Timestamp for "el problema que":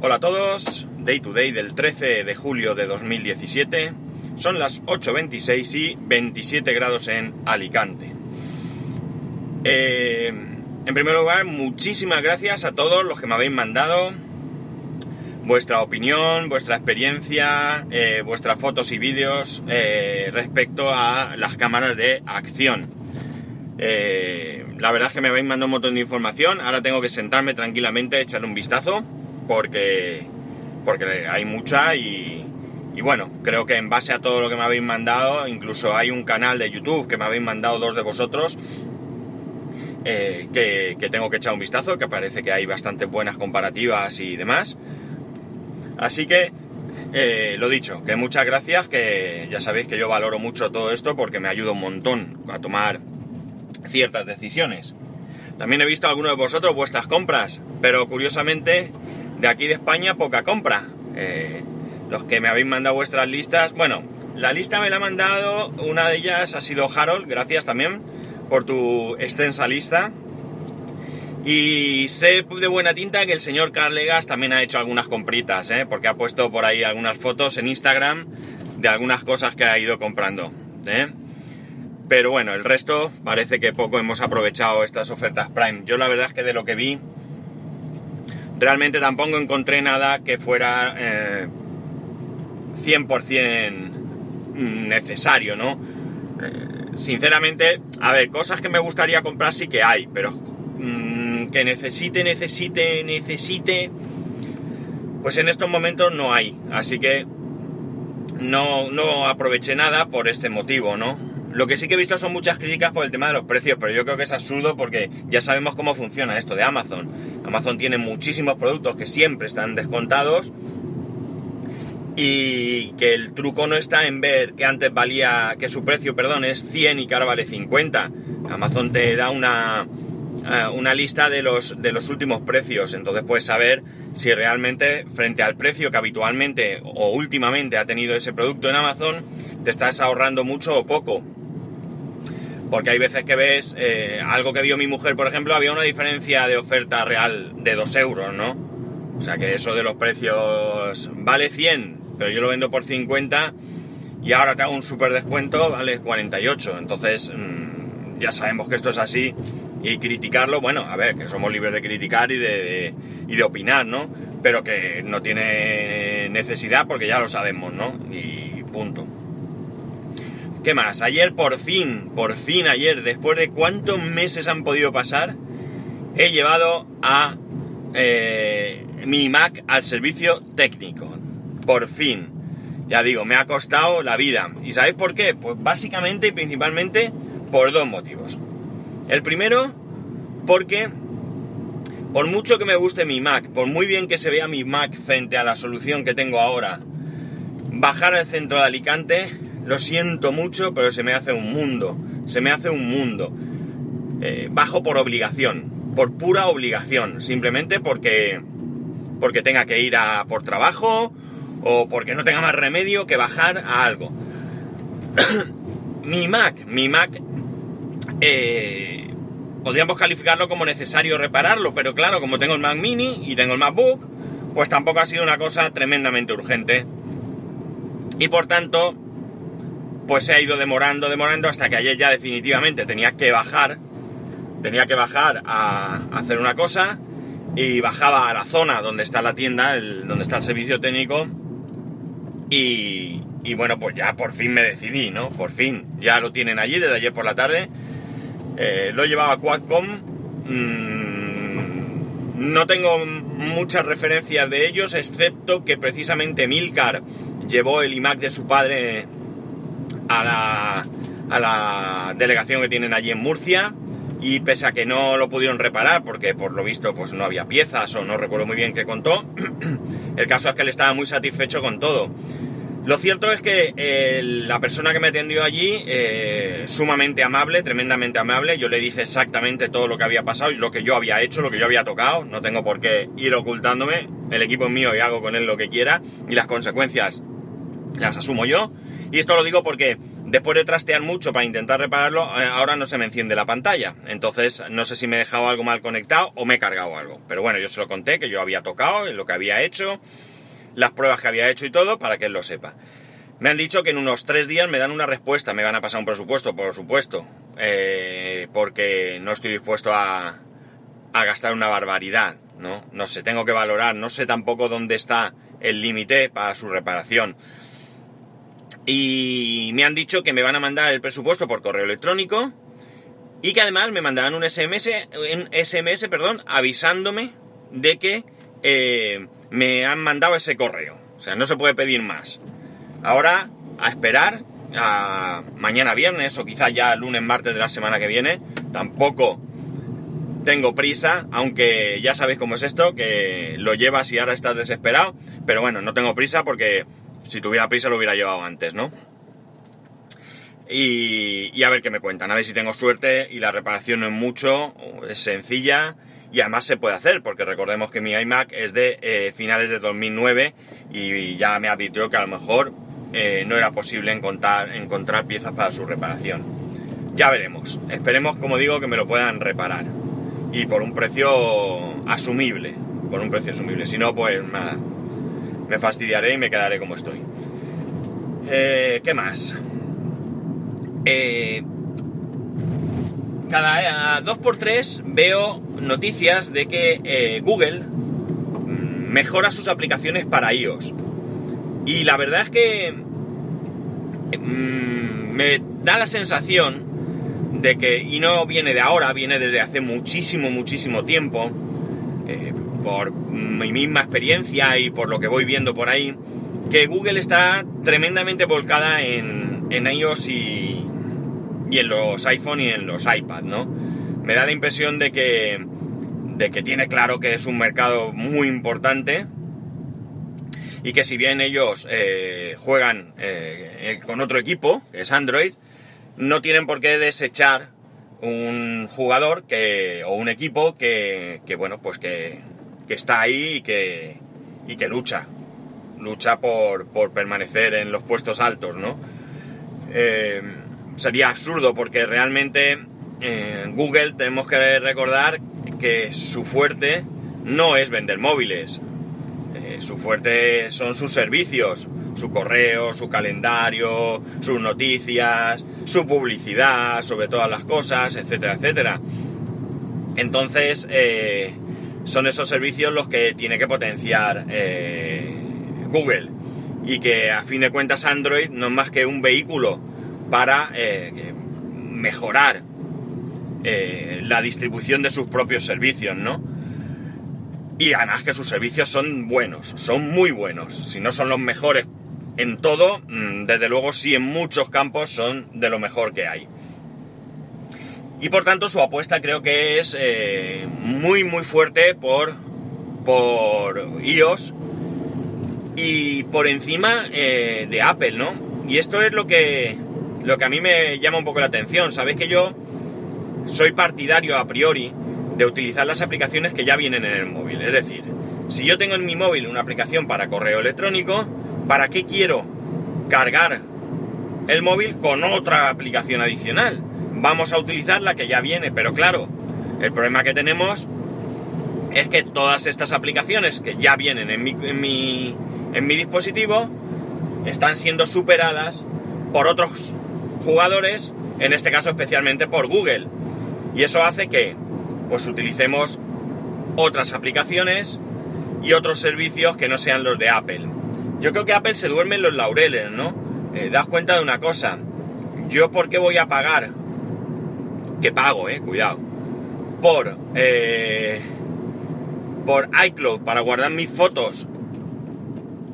519.80-520.34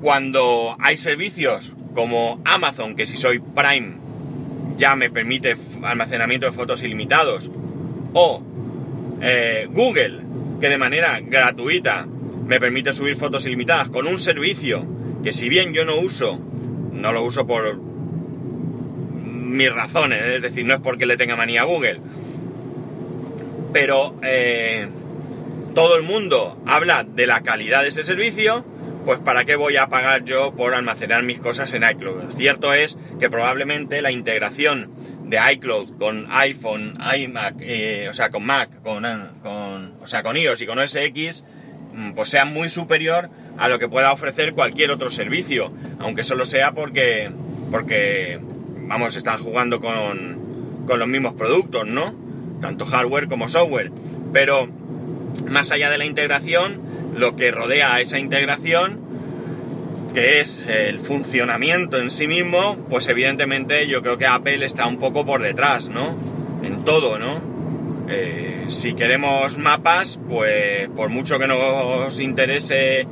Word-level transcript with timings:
Cuando 0.01 0.77
hay 0.81 0.97
servicios 0.97 1.75
como 1.95 2.41
Amazon, 2.45 2.95
que 2.97 3.07
si 3.07 3.17
soy 3.17 3.39
Prime 3.39 4.05
ya 4.77 4.97
me 4.97 5.11
permite 5.11 5.57
almacenamiento 5.83 6.47
de 6.47 6.53
fotos 6.53 6.83
ilimitados, 6.83 7.51
o 8.13 8.43
eh, 9.21 9.69
Google, 9.71 10.21
que 10.61 10.69
de 10.69 10.79
manera 10.79 11.21
gratuita 11.21 12.07
me 12.47 12.61
permite 12.61 12.93
subir 12.93 13.17
fotos 13.17 13.47
ilimitadas 13.47 13.89
con 13.91 14.07
un 14.07 14.19
servicio 14.19 14.87
que 15.23 15.33
si 15.33 15.49
bien 15.49 15.73
yo 15.73 15.85
no 15.85 15.97
uso, 15.97 16.41
no 16.93 17.13
lo 17.13 17.23
uso 17.23 17.47
por 17.47 17.81
mis 19.55 19.73
razones, 19.73 20.23
es 20.23 20.43
decir, 20.43 20.65
no 20.65 20.75
es 20.75 20.81
porque 20.81 21.07
le 21.07 21.17
tenga 21.17 21.37
manía 21.37 21.63
a 21.63 21.65
Google, 21.65 22.01
pero 23.73 24.19
eh, 24.23 24.89
todo 25.75 25.97
el 25.97 26.03
mundo 26.03 26.63
habla 26.67 27.05
de 27.05 27.27
la 27.27 27.43
calidad 27.43 27.83
de 27.83 27.89
ese 27.89 28.05
servicio, 28.05 28.65
pues 29.05 29.19
¿para 29.19 29.45
qué 29.45 29.57
voy 29.57 29.77
a 29.77 29.89
pagar 29.89 30.25
yo 30.25 30.55
por 30.55 30.75
almacenar 30.75 31.23
mis 31.23 31.39
cosas 31.39 31.73
en 31.75 31.83
iCloud? 31.83 32.33
Cierto 32.37 32.73
es 32.73 32.97
que 33.21 33.29
probablemente 33.29 34.01
la 34.01 34.11
integración 34.11 34.91
de 35.25 35.39
iCloud 35.53 35.99
con 35.99 36.27
iPhone, 36.31 36.99
iMac, 37.17 37.57
eh, 37.61 38.09
o 38.09 38.15
sea, 38.15 38.31
con 38.31 38.45
Mac, 38.45 38.71
con, 38.83 39.05
con, 39.43 39.95
o 40.01 40.07
sea, 40.07 40.23
con 40.23 40.37
iOS 40.37 40.63
y 40.63 40.67
con 40.67 40.79
OS 40.79 40.97
X, 40.97 41.45
mm, 41.93 42.13
pues 42.13 42.29
sea 42.29 42.45
muy 42.45 42.69
superior 42.69 43.31
a 43.59 43.69
lo 43.69 43.79
que 43.79 43.89
pueda 43.89 44.13
ofrecer 44.13 44.53
cualquier 44.53 44.91
otro 44.91 45.11
servicio, 45.11 45.73
aunque 45.99 46.23
solo 46.23 46.45
sea 46.45 46.73
porque, 46.73 47.31
porque, 47.71 48.39
vamos, 48.87 49.17
están 49.17 49.39
jugando 49.39 49.81
con, 49.81 50.85
con 50.87 50.99
los 50.99 51.09
mismos 51.09 51.35
productos, 51.35 51.87
¿no? 51.87 52.15
Tanto 52.61 52.87
hardware 52.87 53.29
como 53.29 53.49
software. 53.49 53.91
Pero, 54.33 54.69
más 55.49 55.73
allá 55.73 55.91
de 55.91 55.99
la 55.99 56.05
integración, 56.05 56.81
lo 57.17 57.37
que 57.37 57.51
rodea 57.51 57.95
a 57.95 58.01
esa 58.01 58.19
integración, 58.19 59.01
que 60.15 60.41
es 60.41 60.65
el 60.69 61.01
funcionamiento 61.01 61.99
en 61.99 62.11
sí 62.11 62.29
mismo, 62.29 62.77
pues 62.89 63.09
evidentemente 63.09 63.89
yo 63.89 64.03
creo 64.03 64.17
que 64.17 64.27
Apple 64.27 64.65
está 64.65 64.87
un 64.87 64.99
poco 64.99 65.27
por 65.27 65.43
detrás, 65.43 65.89
¿no? 65.89 66.17
En 66.63 66.85
todo, 66.85 67.19
¿no? 67.19 67.55
Eh, 68.09 68.67
si 68.69 68.95
queremos 68.95 69.59
mapas, 69.59 70.21
pues 70.29 70.89
por 70.91 71.09
mucho 71.09 71.39
que 71.39 71.47
nos 71.47 72.21
interese 72.21 73.07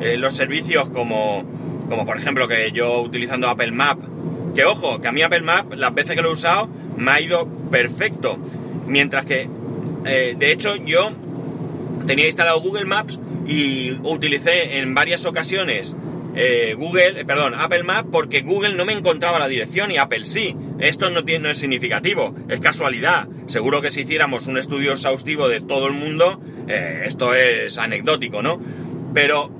eh, 0.00 0.16
los 0.16 0.34
servicios 0.34 0.88
como, 0.88 1.44
como 1.88 2.04
por 2.06 2.16
ejemplo 2.16 2.48
que 2.48 2.72
yo 2.72 3.00
utilizando 3.02 3.48
Apple 3.48 3.72
Map, 3.72 4.00
que 4.58 4.64
ojo, 4.64 5.00
que 5.00 5.06
a 5.06 5.12
mí 5.12 5.22
Apple 5.22 5.42
Map 5.42 5.72
las 5.74 5.94
veces 5.94 6.16
que 6.16 6.20
lo 6.20 6.30
he 6.30 6.32
usado 6.32 6.68
me 6.96 7.12
ha 7.12 7.20
ido 7.20 7.46
perfecto, 7.70 8.40
mientras 8.88 9.24
que 9.24 9.48
eh, 10.04 10.34
de 10.36 10.50
hecho 10.50 10.74
yo 10.74 11.12
tenía 12.08 12.26
instalado 12.26 12.60
Google 12.60 12.84
Maps 12.84 13.20
y 13.46 13.92
utilicé 14.02 14.78
en 14.78 14.94
varias 14.94 15.26
ocasiones 15.26 15.94
eh, 16.34 16.74
Google, 16.76 17.24
perdón, 17.24 17.54
Apple 17.54 17.84
Maps 17.84 18.08
porque 18.10 18.40
Google 18.40 18.74
no 18.74 18.84
me 18.84 18.94
encontraba 18.94 19.38
la 19.38 19.46
dirección 19.46 19.92
y 19.92 19.96
Apple 19.96 20.26
sí. 20.26 20.56
Esto 20.80 21.08
no, 21.10 21.24
tiene, 21.24 21.44
no 21.44 21.50
es 21.50 21.58
significativo, 21.58 22.34
es 22.48 22.58
casualidad. 22.58 23.28
Seguro 23.46 23.80
que 23.80 23.92
si 23.92 24.00
hiciéramos 24.00 24.48
un 24.48 24.58
estudio 24.58 24.90
exhaustivo 24.90 25.48
de 25.48 25.60
todo 25.60 25.86
el 25.86 25.92
mundo, 25.92 26.40
esto 26.66 27.32
es 27.32 27.78
anecdótico, 27.78 28.42
¿no? 28.42 28.60
Pero 29.14 29.52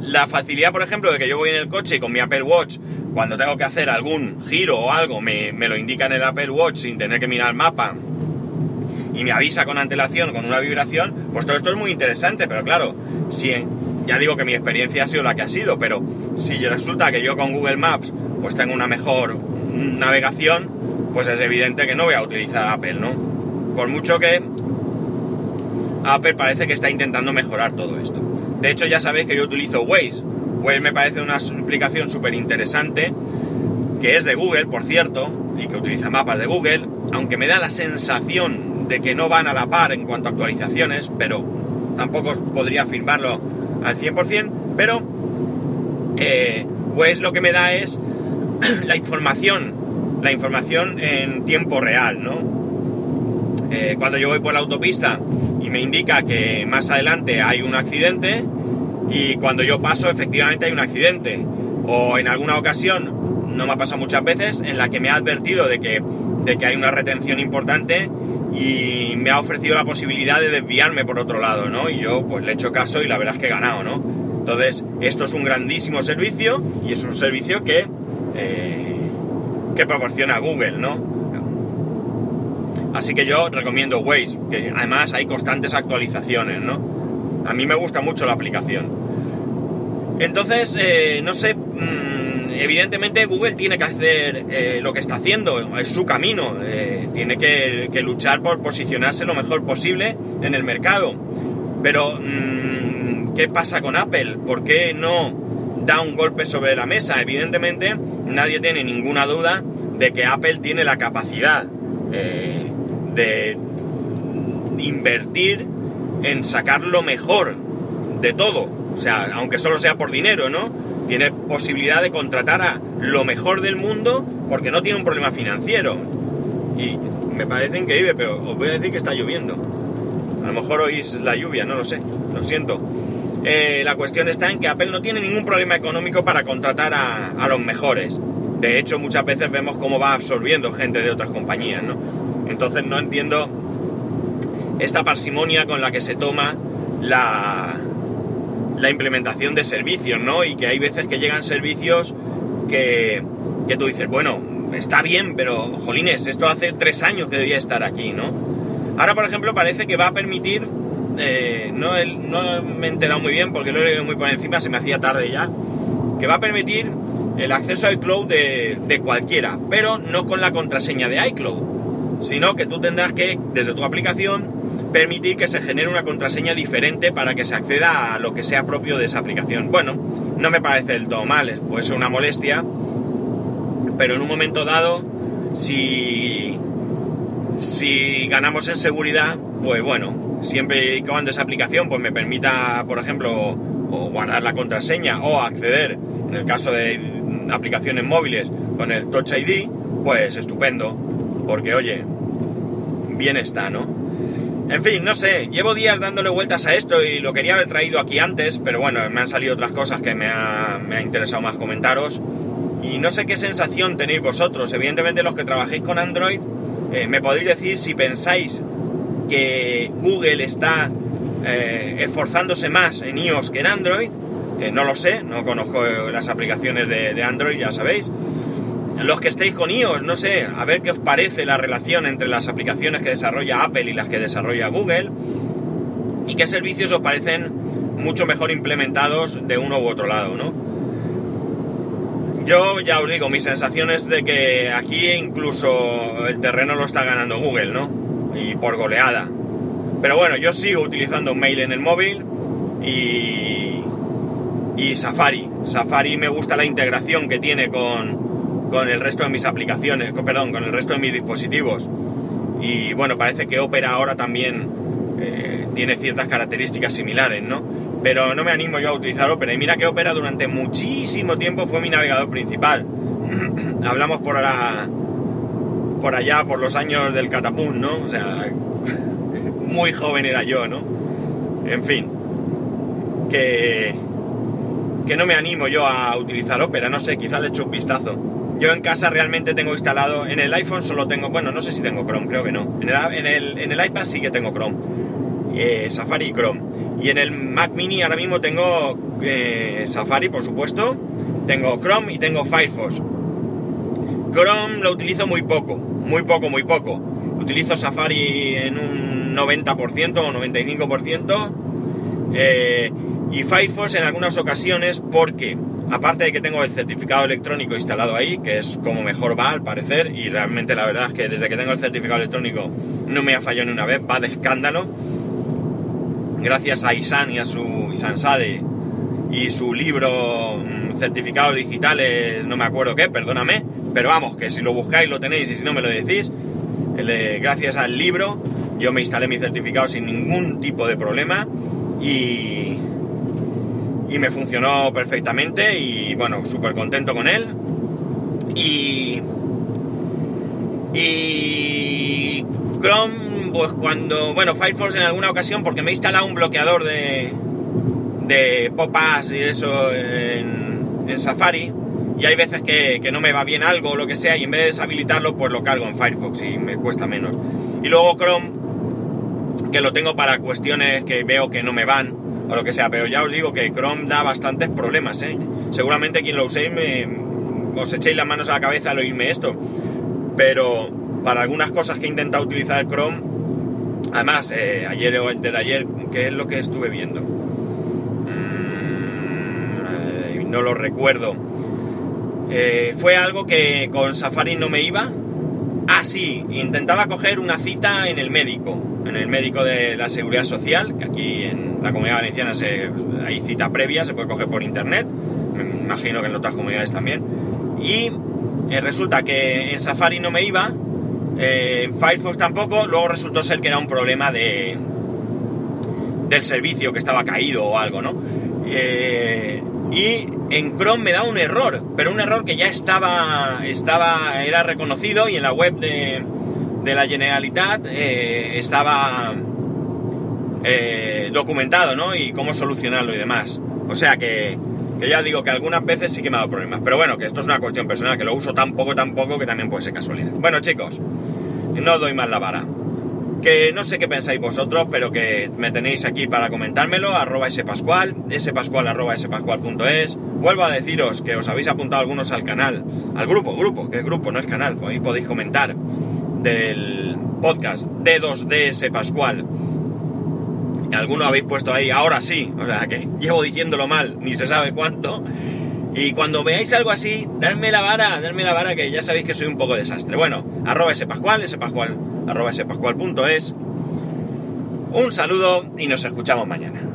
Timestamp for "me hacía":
164.70-164.98